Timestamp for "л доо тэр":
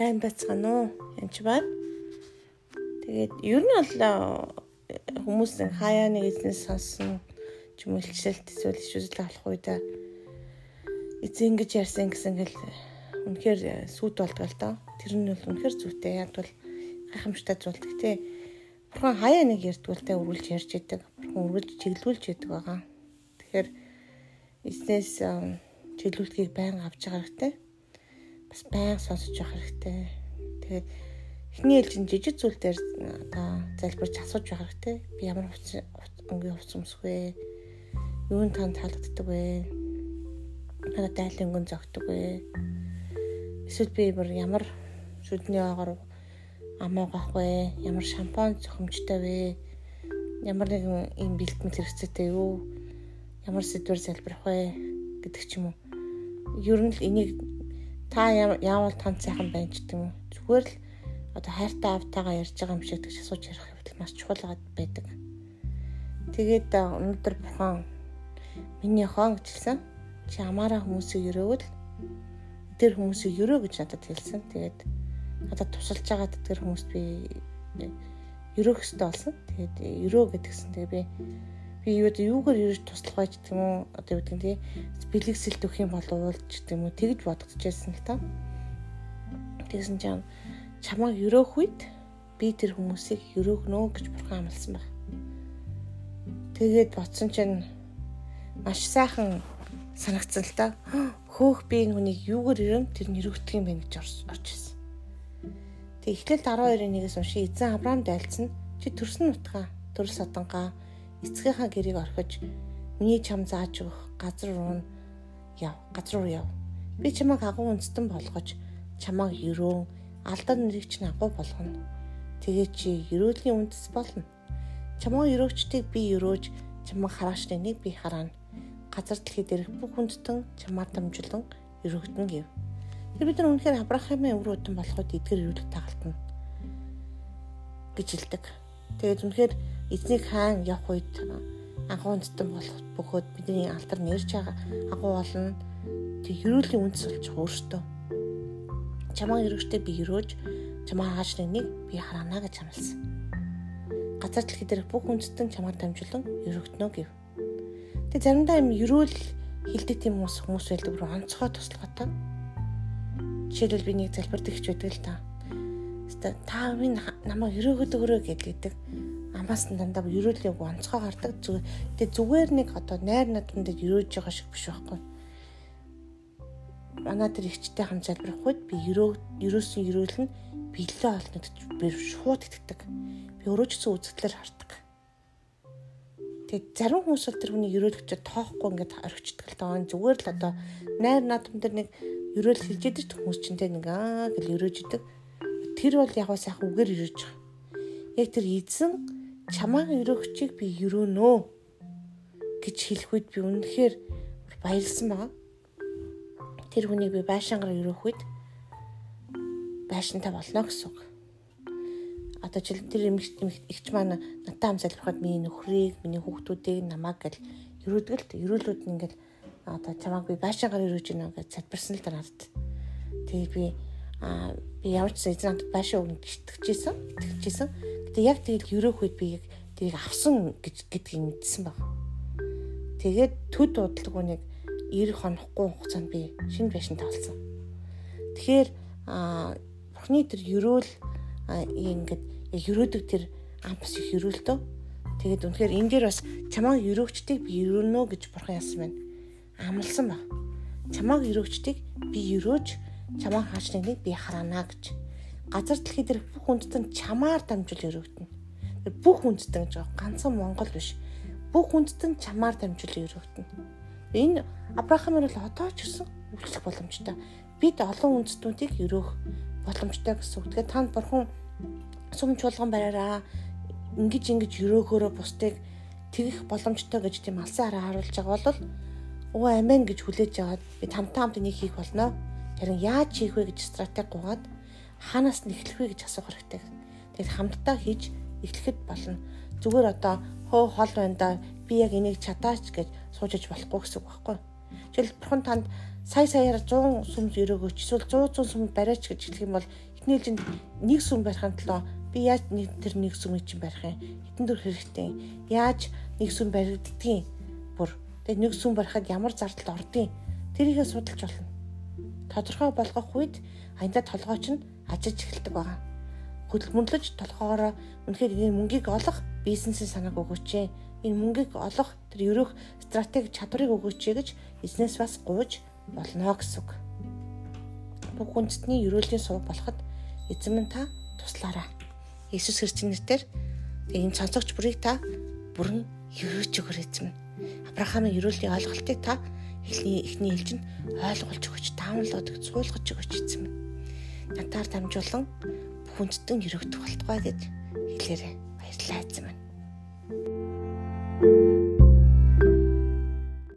14.48-15.12